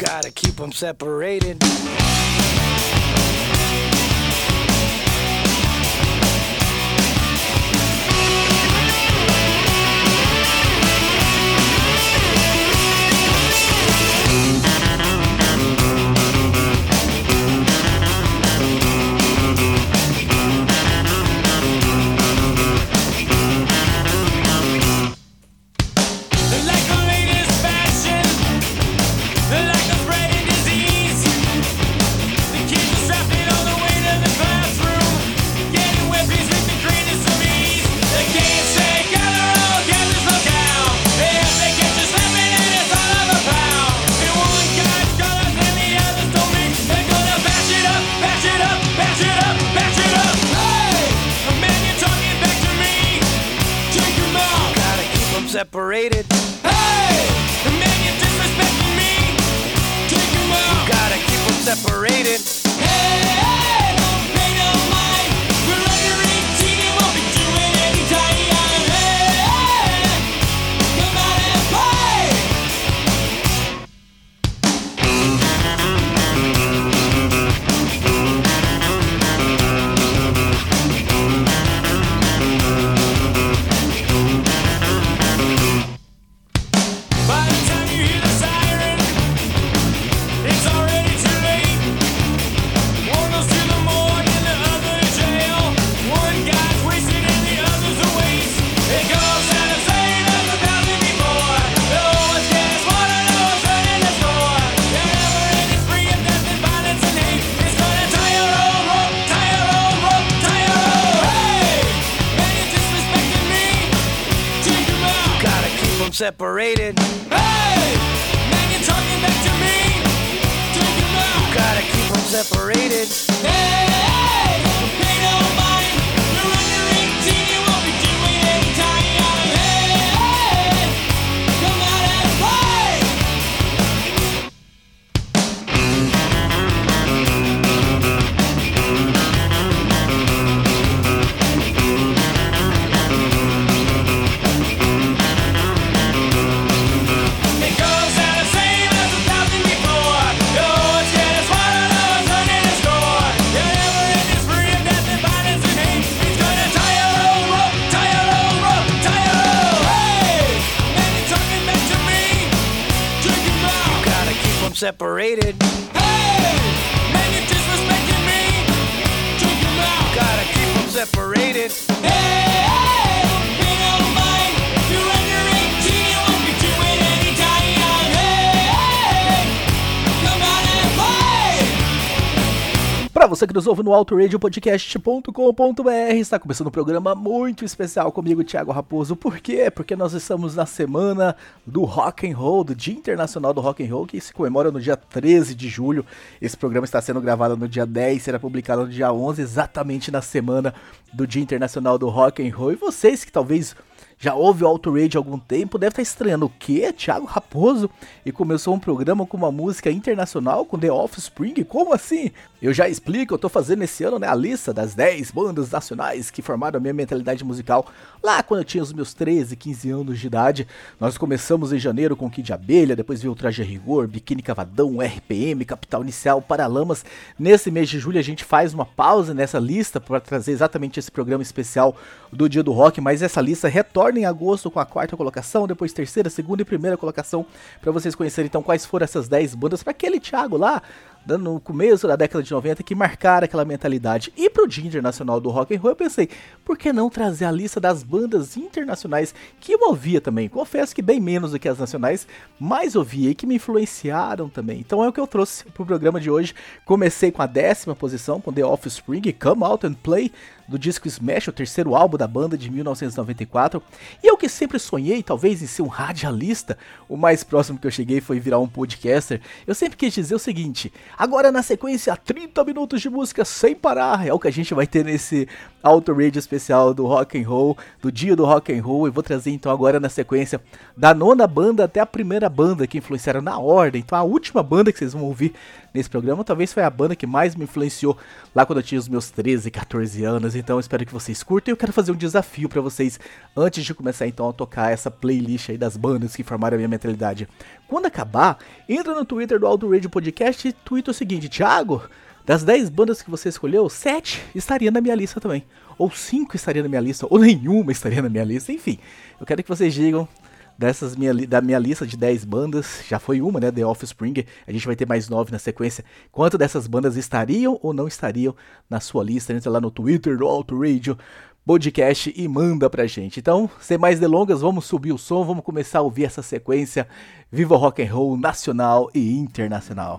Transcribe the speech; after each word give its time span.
Gotta 0.00 0.30
keep 0.30 0.56
them 0.56 0.72
separated. 0.72 1.62
Separated. 164.90 165.54
Hey, 165.62 166.56
man, 167.12 167.32
you're 167.32 167.46
disrespecting 167.46 168.22
me. 168.26 168.42
Take 169.38 169.60
him 169.62 169.78
out. 169.78 170.14
Gotta 170.16 170.44
keep 170.52 170.74
them 170.74 170.88
separated. 170.88 171.49
Você 183.30 183.46
que 183.46 183.54
nos 183.54 183.68
ouve 183.68 183.84
no 183.84 183.94
autoradiopodcast.com.br, 183.94 186.14
está 186.16 186.36
começando 186.36 186.66
um 186.66 186.72
programa 186.72 187.14
muito 187.14 187.64
especial 187.64 188.10
comigo, 188.10 188.42
Thiago 188.42 188.72
Raposo. 188.72 189.14
Por 189.14 189.38
quê? 189.38 189.70
Porque 189.70 189.94
nós 189.94 190.14
estamos 190.14 190.56
na 190.56 190.66
semana 190.66 191.36
do 191.64 191.84
Rock 191.84 192.28
and 192.28 192.36
Roll, 192.36 192.64
do 192.64 192.74
Dia 192.74 192.92
Internacional 192.92 193.54
do 193.54 193.60
Rock 193.60 193.84
and 193.84 193.94
Roll, 193.94 194.04
que 194.04 194.20
se 194.20 194.34
comemora 194.34 194.72
no 194.72 194.80
dia 194.80 194.96
13 194.96 195.54
de 195.54 195.68
julho. 195.68 196.04
Esse 196.42 196.56
programa 196.56 196.84
está 196.84 197.00
sendo 197.00 197.20
gravado 197.20 197.56
no 197.56 197.68
dia 197.68 197.86
10, 197.86 198.20
será 198.20 198.40
publicado 198.40 198.82
no 198.82 198.88
dia 198.88 199.12
11, 199.12 199.40
exatamente 199.40 200.10
na 200.10 200.20
semana 200.20 200.74
do 201.12 201.24
Dia 201.24 201.42
Internacional 201.42 201.96
do 201.96 202.08
Rock 202.08 202.42
and 202.42 202.52
Roll. 202.52 202.72
E 202.72 202.76
vocês 202.76 203.24
que 203.24 203.30
talvez 203.30 203.76
já 204.22 204.34
ouve 204.34 204.62
o 204.64 204.66
Auto 204.66 204.92
Radio 204.92 205.18
há 205.18 205.24
algum 205.24 205.38
tempo, 205.38 205.78
deve 205.78 205.92
estar 205.92 206.02
estranhando 206.02 206.44
o 206.44 206.52
quê? 206.58 206.92
Thiago 206.92 207.24
Raposo? 207.24 207.88
E 208.24 208.30
começou 208.30 208.74
um 208.74 208.78
programa 208.78 209.24
com 209.24 209.34
uma 209.34 209.50
música 209.50 209.90
internacional 209.90 210.66
com 210.66 210.78
The 210.78 210.92
Offspring? 210.92 211.64
Como 211.64 211.94
assim? 211.94 212.30
Eu 212.60 212.74
já 212.74 212.86
explico, 212.86 213.32
eu 213.32 213.38
tô 213.38 213.48
fazendo 213.48 213.82
esse 213.82 214.04
ano 214.04 214.18
né, 214.18 214.28
a 214.28 214.34
lista 214.34 214.74
das 214.74 214.94
10 214.94 215.30
bandas 215.30 215.70
nacionais 215.70 216.30
que 216.30 216.42
formaram 216.42 216.76
a 216.76 216.80
minha 216.80 216.92
mentalidade 216.92 217.42
musical 217.42 217.86
lá 218.22 218.42
quando 218.42 218.60
eu 218.60 218.64
tinha 218.64 218.82
os 218.82 218.92
meus 218.92 219.14
13, 219.14 219.56
15 219.56 219.90
anos 219.90 220.18
de 220.18 220.26
idade. 220.26 220.68
Nós 221.00 221.16
começamos 221.16 221.72
em 221.72 221.78
janeiro 221.78 222.14
com 222.14 222.30
Kid 222.30 222.52
Abelha, 222.52 222.94
depois 222.94 223.22
veio 223.22 223.32
o 223.32 223.34
Traje 223.34 223.62
Rigor, 223.62 224.06
Biquíni 224.06 224.42
Cavadão, 224.42 224.98
RPM, 225.00 225.64
Capital 225.64 226.02
Inicial, 226.02 226.42
Paralamas. 226.42 227.06
Nesse 227.38 227.70
mês 227.70 227.88
de 227.88 227.98
julho 227.98 228.18
a 228.18 228.22
gente 228.22 228.44
faz 228.44 228.74
uma 228.74 228.84
pausa 228.84 229.32
nessa 229.32 229.58
lista 229.58 229.98
para 229.98 230.20
trazer 230.20 230.52
exatamente 230.52 231.00
esse 231.00 231.10
programa 231.10 231.42
especial 231.42 231.96
do 232.32 232.48
Dia 232.48 232.62
do 232.62 232.72
Rock, 232.72 233.00
mas 233.00 233.22
essa 233.22 233.40
lista 233.40 233.68
retorna 233.68 234.20
em 234.20 234.24
agosto 234.24 234.70
com 234.70 234.80
a 234.80 234.86
quarta 234.86 235.16
colocação, 235.16 235.66
depois 235.66 235.92
terceira, 235.92 236.30
segunda 236.30 236.62
e 236.62 236.64
primeira 236.64 236.96
colocação, 236.96 237.44
para 237.80 237.92
vocês 237.92 238.14
conhecerem 238.14 238.46
então 238.46 238.62
quais 238.62 238.86
foram 238.86 239.04
essas 239.04 239.28
10 239.28 239.54
bandas 239.54 239.82
para 239.82 239.90
aquele 239.90 240.20
Thiago 240.20 240.56
lá, 240.56 240.82
no 241.26 241.60
começo 241.60 242.08
da 242.08 242.16
década 242.16 242.42
de 242.42 242.50
90 242.50 242.82
que 242.82 242.94
marcaram 242.94 243.44
aquela 243.44 243.64
mentalidade. 243.64 244.32
E 244.36 244.48
pro 244.48 244.66
Dia 244.66 244.86
Internacional 244.86 245.40
do 245.40 245.50
Rock 245.50 245.74
and 245.74 245.80
Roll 245.80 245.92
eu 245.92 245.96
pensei, 245.96 246.28
por 246.64 246.78
que 246.78 246.92
não 246.92 247.10
trazer 247.10 247.44
a 247.44 247.52
lista 247.52 247.78
das 247.78 248.02
bandas 248.02 248.56
internacionais 248.56 249.34
que 249.60 249.72
eu 249.72 249.80
ouvia 249.88 250.20
também? 250.20 250.48
Confesso 250.48 250.94
que 250.94 251.02
bem 251.02 251.20
menos 251.20 251.52
do 251.52 251.58
que 251.58 251.68
as 251.68 251.78
nacionais, 251.78 252.26
mas 252.58 252.96
ouvia 252.96 253.30
e 253.30 253.34
que 253.34 253.46
me 253.46 253.56
influenciaram 253.56 254.48
também. 254.48 254.80
Então 254.80 255.04
é 255.04 255.08
o 255.08 255.12
que 255.12 255.20
eu 255.20 255.26
trouxe 255.26 255.64
pro 255.66 255.84
programa 255.84 256.20
de 256.20 256.30
hoje. 256.30 256.54
Comecei 256.84 257.30
com 257.30 257.42
a 257.42 257.46
décima 257.46 257.94
posição 257.94 258.40
com 258.40 258.52
The 258.52 258.64
Offspring, 258.64 259.22
Come 259.32 259.64
Out 259.64 259.86
and 259.86 259.94
Play 259.94 260.32
do 260.70 260.78
disco 260.78 261.08
Smash, 261.08 261.48
o 261.48 261.52
terceiro 261.52 261.96
álbum 261.96 262.16
da 262.16 262.28
banda 262.28 262.56
de 262.56 262.70
1994. 262.70 263.82
E 264.22 264.26
eu 264.28 264.36
que 264.36 264.48
sempre 264.48 264.78
sonhei, 264.78 265.20
talvez, 265.20 265.60
em 265.60 265.66
ser 265.66 265.82
um 265.82 265.88
radialista, 265.88 266.78
o 267.08 267.16
mais 267.16 267.42
próximo 267.42 267.78
que 267.78 267.86
eu 267.86 267.90
cheguei 267.90 268.20
foi 268.20 268.38
virar 268.38 268.60
um 268.60 268.68
podcaster. 268.68 269.40
Eu 269.66 269.74
sempre 269.74 269.96
quis 269.96 270.14
dizer 270.14 270.34
o 270.34 270.38
seguinte: 270.38 270.92
agora 271.18 271.50
na 271.50 271.62
sequência, 271.62 272.16
30 272.16 272.64
minutos 272.64 273.00
de 273.00 273.10
música 273.10 273.44
sem 273.44 273.74
parar. 273.74 274.26
É 274.26 274.32
o 274.32 274.38
que 274.38 274.46
a 274.46 274.52
gente 274.52 274.72
vai 274.72 274.86
ter 274.86 275.04
nesse 275.04 275.48
Auto 275.82 276.12
Radio 276.12 276.38
especial 276.38 276.94
do 276.94 277.04
Rock 277.04 277.40
and 277.40 277.48
Roll, 277.48 277.76
do 278.00 278.12
dia 278.12 278.36
do 278.36 278.44
Rock 278.44 278.72
and 278.72 278.82
Roll, 278.82 279.08
e 279.08 279.10
vou 279.10 279.22
trazer 279.22 279.50
então 279.50 279.72
agora 279.72 279.98
na 279.98 280.08
sequência 280.08 280.60
da 280.96 281.12
nona 281.12 281.46
banda 281.46 281.84
até 281.84 281.98
a 281.98 282.06
primeira 282.06 282.48
banda 282.48 282.86
que 282.86 282.98
influenciaram 282.98 283.40
na 283.40 283.58
ordem. 283.58 284.02
Então 284.06 284.16
a 284.16 284.22
última 284.22 284.62
banda 284.62 284.92
que 284.92 284.98
vocês 284.98 285.14
vão 285.14 285.24
ouvir 285.24 285.52
nesse 285.92 286.08
programa 286.08 286.44
talvez 286.44 286.72
foi 286.72 286.82
a 286.82 286.90
banda 286.90 287.16
que 287.16 287.26
mais 287.26 287.54
me 287.54 287.64
influenciou 287.64 288.16
lá 288.54 288.64
quando 288.64 288.78
eu 288.78 288.82
tinha 288.82 288.98
os 288.98 289.08
meus 289.08 289.30
13, 289.30 289.70
14 289.70 290.24
anos. 290.24 290.56
Então 290.56 290.78
espero 290.80 291.04
que 291.04 291.12
vocês 291.12 291.42
curtam. 291.42 291.72
Eu 291.72 291.76
quero 291.76 291.92
fazer 291.92 292.12
um 292.12 292.16
desafio 292.16 292.68
para 292.68 292.80
vocês 292.80 293.18
antes 293.56 293.84
de 293.84 293.94
começar 293.94 294.26
então 294.26 294.48
a 294.48 294.52
tocar 294.52 294.92
essa 294.92 295.10
playlist 295.10 295.70
aí 295.70 295.78
das 295.78 295.96
bandas 295.96 296.34
que 296.34 296.42
formaram 296.42 296.74
a 296.74 296.78
minha 296.78 296.88
mentalidade. 296.88 297.48
Quando 297.88 298.06
acabar, 298.06 298.58
entra 298.88 299.14
no 299.14 299.24
Twitter 299.24 299.58
do 299.58 299.66
Auto 299.66 299.90
Radio 299.90 300.10
Podcast 300.10 300.68
e 300.68 300.72
twitta 300.72 301.10
o 301.10 301.14
seguinte: 301.14 301.48
Thiago, 301.48 302.02
das 302.44 302.64
10 302.64 302.88
bandas 302.88 303.22
que 303.22 303.30
você 303.30 303.48
escolheu, 303.48 303.88
7 303.88 304.42
estaria 304.54 304.90
na 304.90 305.00
minha 305.00 305.14
lista 305.14 305.40
também. 305.40 305.64
Ou 305.98 306.10
5 306.10 306.56
estaria 306.56 306.82
na 306.82 306.88
minha 306.88 307.00
lista, 307.00 307.26
ou 307.28 307.38
nenhuma 307.38 307.92
estaria 307.92 308.22
na 308.22 308.28
minha 308.28 308.44
lista. 308.44 308.72
Enfim, 308.72 308.98
eu 309.38 309.46
quero 309.46 309.62
que 309.62 309.68
vocês 309.68 309.92
digam 309.92 310.26
dessas 310.80 311.14
minha, 311.14 311.34
da 311.46 311.60
minha 311.60 311.78
lista 311.78 312.06
de 312.06 312.16
10 312.16 312.46
bandas, 312.46 313.04
já 313.06 313.18
foi 313.18 313.42
uma, 313.42 313.60
né, 313.60 313.70
The 313.70 313.84
Offspring, 313.84 314.46
a 314.66 314.72
gente 314.72 314.86
vai 314.86 314.96
ter 314.96 315.06
mais 315.06 315.28
9 315.28 315.52
na 315.52 315.58
sequência. 315.58 316.02
Quanto 316.32 316.56
dessas 316.56 316.86
bandas 316.86 317.16
estariam 317.16 317.78
ou 317.82 317.92
não 317.92 318.08
estariam 318.08 318.56
na 318.88 318.98
sua 318.98 319.22
lista? 319.22 319.52
Entra 319.52 319.70
lá 319.70 319.78
no 319.78 319.90
Twitter 319.90 320.38
do 320.38 320.46
Auto 320.46 320.80
Radio 320.80 321.18
podcast 321.66 322.32
e 322.34 322.48
manda 322.48 322.88
pra 322.88 323.06
gente. 323.06 323.38
Então, 323.38 323.68
sem 323.78 323.98
mais 323.98 324.18
delongas, 324.18 324.62
vamos 324.62 324.86
subir 324.86 325.12
o 325.12 325.18
som, 325.18 325.44
vamos 325.44 325.62
começar 325.62 325.98
a 325.98 326.02
ouvir 326.02 326.24
essa 326.24 326.42
sequência 326.42 327.06
Viva 327.52 327.76
Rock 327.76 328.02
and 328.02 328.12
Roll 328.12 328.38
nacional 328.38 329.10
e 329.14 329.36
internacional. 329.36 330.18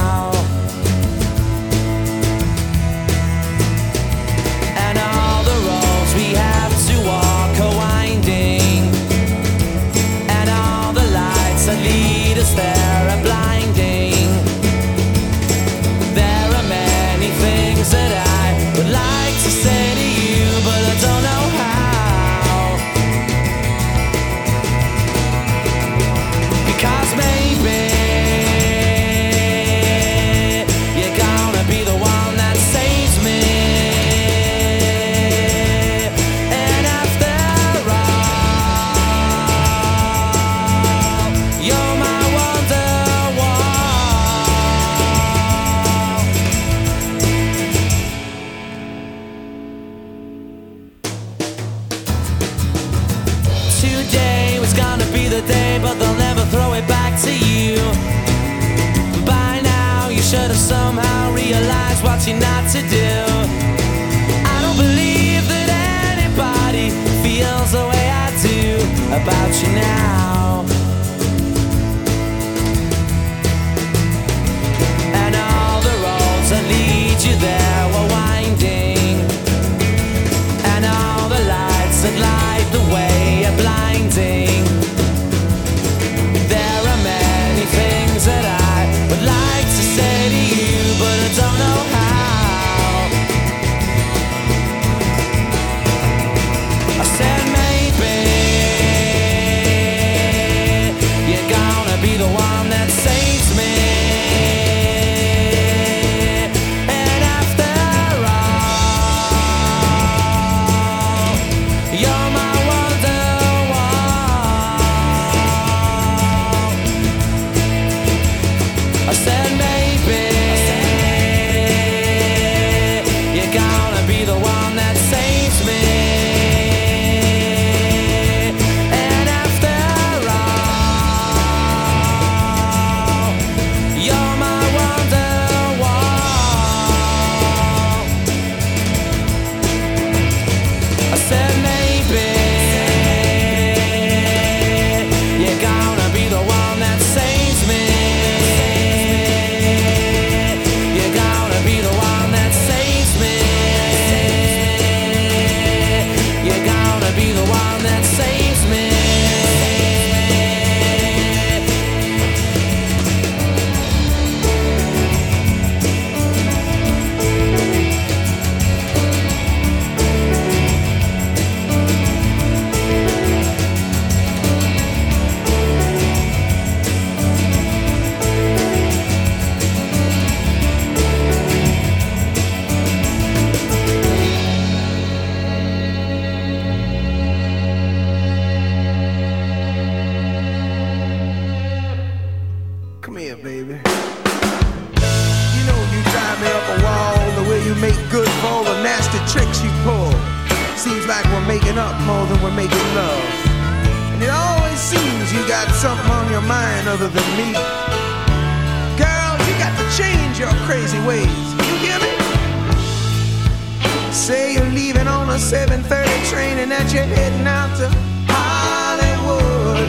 7.30 215.51 215.83
train 216.31 216.59
and 216.59 216.71
that 216.71 216.93
you're 216.93 217.03
heading 217.03 217.45
out 217.45 217.75
to 217.75 217.89
Hollywood. 218.31 219.83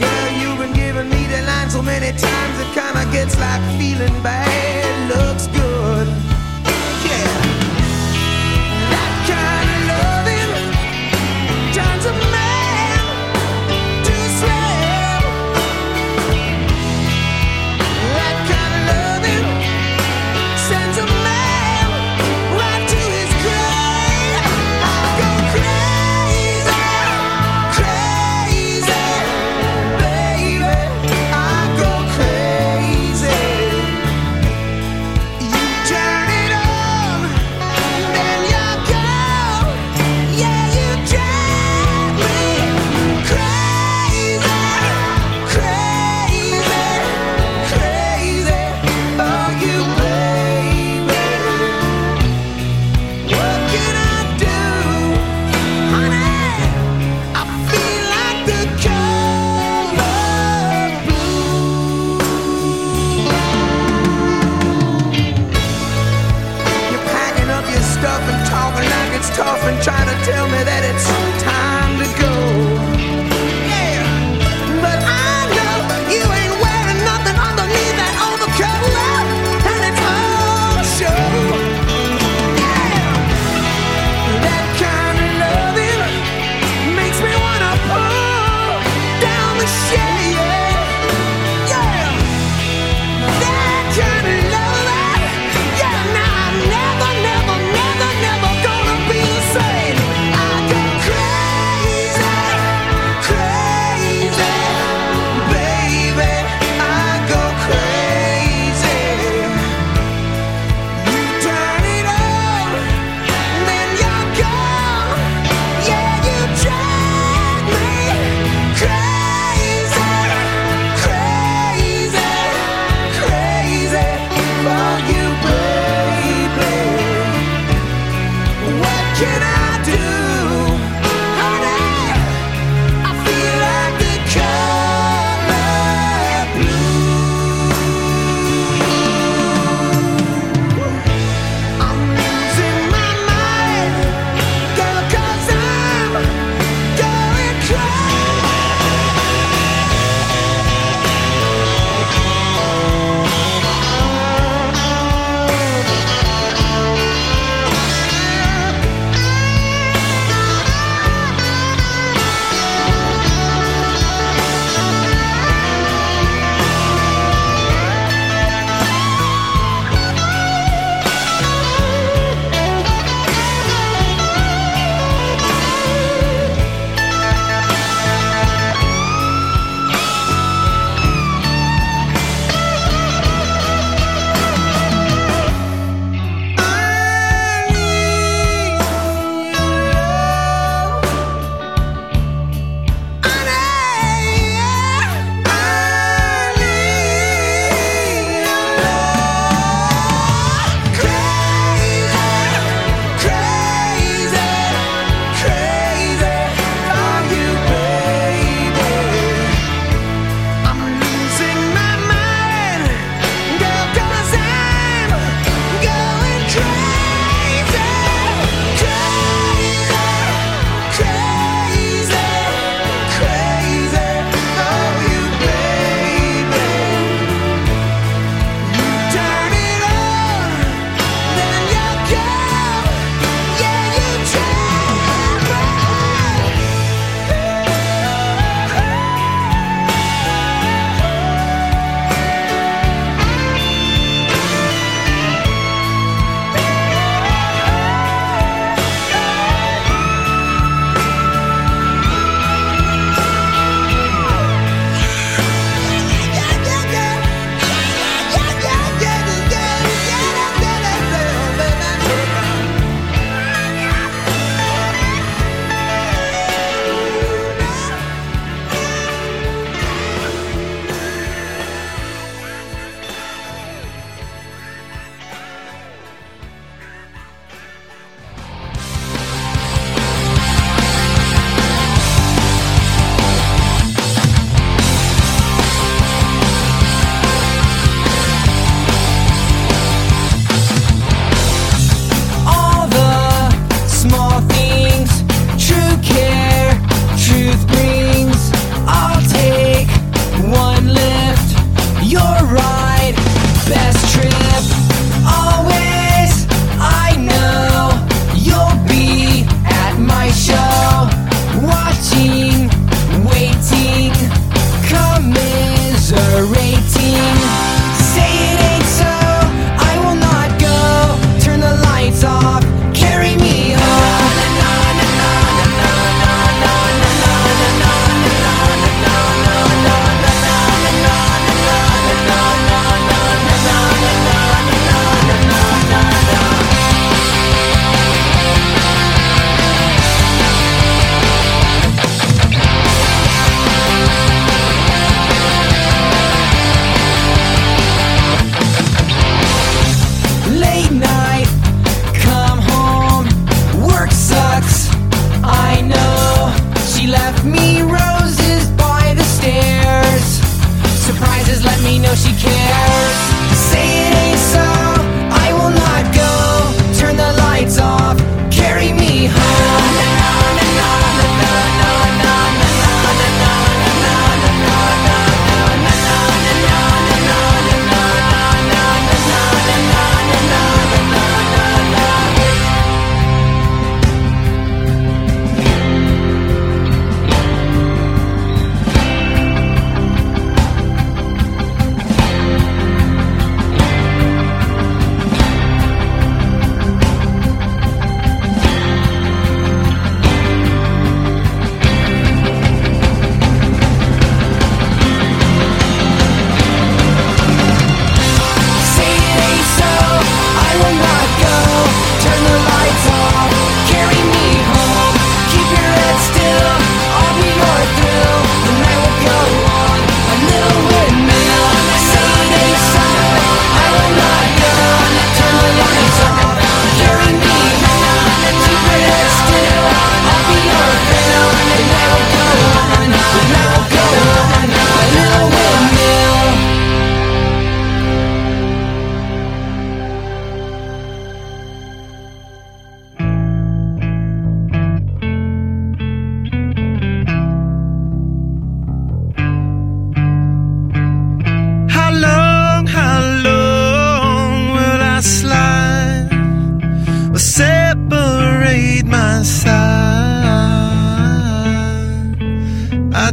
Girl, 0.00 0.30
you've 0.40 0.58
been 0.58 0.72
giving 0.72 1.10
me 1.10 1.26
the 1.26 1.42
line 1.42 1.68
so 1.68 1.82
many 1.82 2.16
times 2.16 2.58
It 2.58 2.72
kinda 2.72 3.04
gets 3.12 3.38
like 3.38 3.60
feeling 3.78 4.22
bad. 4.22 4.49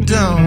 Don't, 0.07 0.46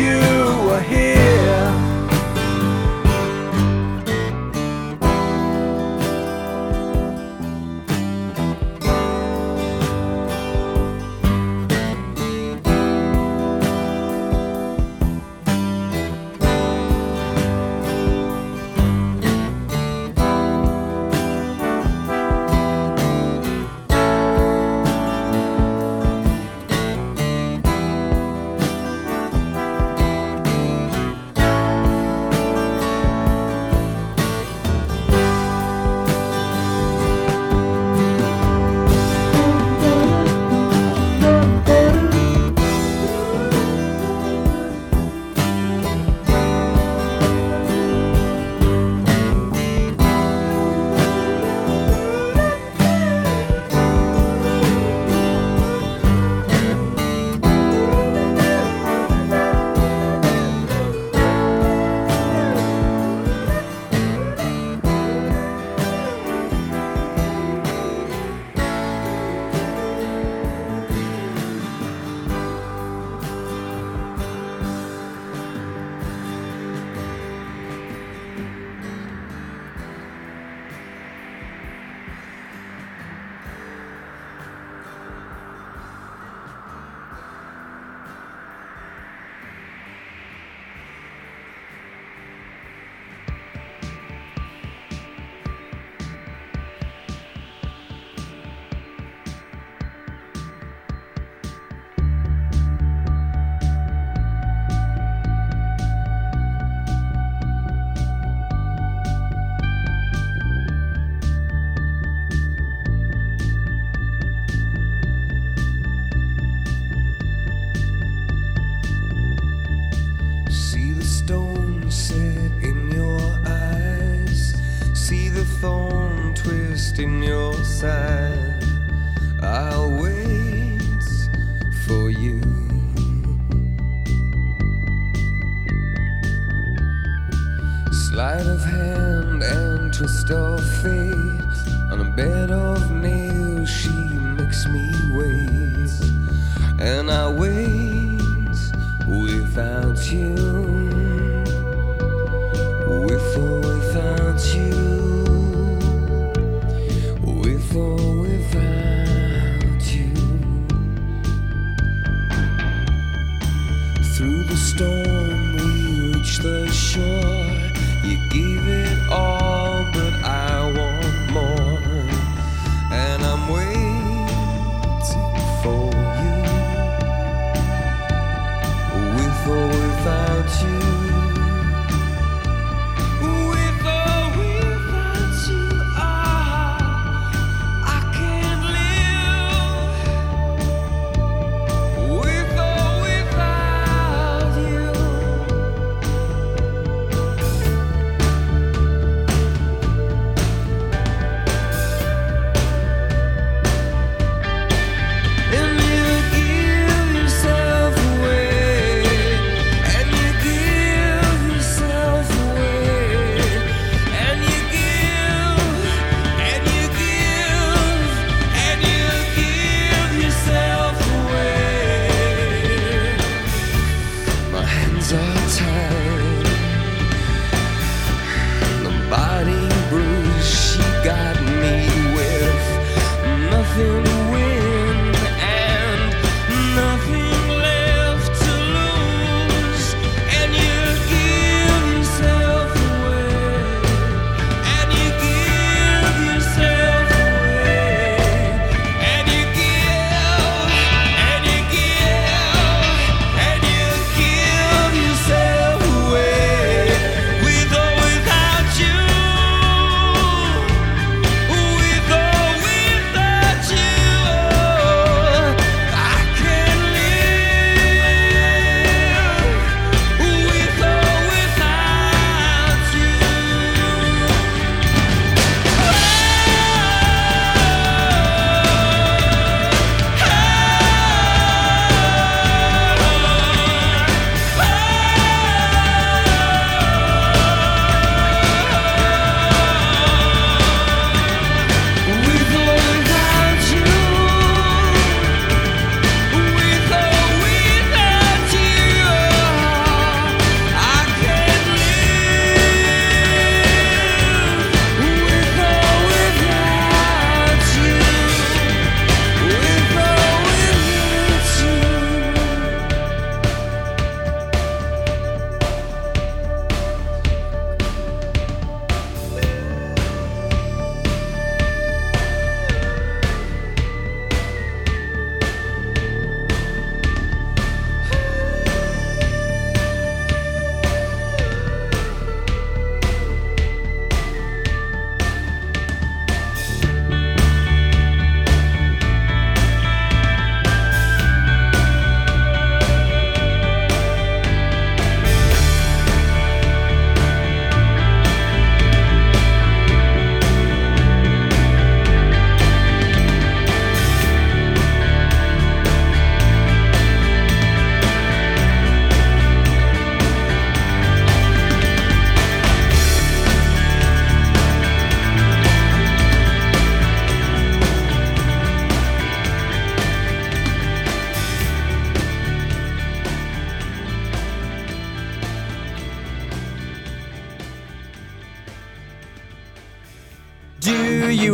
you. 0.00 0.29
Storm, 164.60 165.52
we 165.56 166.00
reach 166.12 166.38
the 166.38 166.70
shore. 166.70 167.46
You 168.04 168.18
gave 168.28 168.66
it 168.68 168.98
all, 169.10 169.29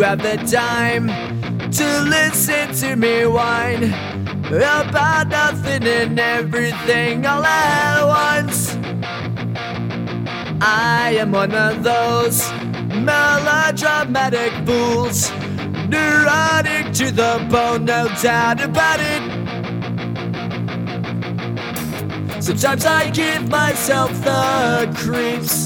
have 0.06 0.22
the 0.22 0.36
time 0.46 1.08
to 1.72 1.86
listen 2.02 2.72
to 2.72 2.94
me 2.94 3.26
whine 3.26 3.82
about 4.46 5.26
nothing 5.26 5.82
and 5.82 6.20
everything 6.20 7.26
all 7.26 7.44
at 7.44 8.04
once? 8.04 8.76
I 10.62 11.16
am 11.18 11.32
one 11.32 11.52
of 11.52 11.82
those 11.82 12.48
melodramatic 13.02 14.52
fools, 14.64 15.32
neurotic 15.88 16.92
to 17.00 17.10
the 17.10 17.44
bone, 17.50 17.86
no 17.86 18.06
doubt 18.22 18.60
about 18.62 19.00
it. 19.00 19.22
Sometimes 22.40 22.86
I 22.86 23.10
give 23.10 23.48
myself 23.50 24.12
the 24.22 24.88
creeps. 24.96 25.65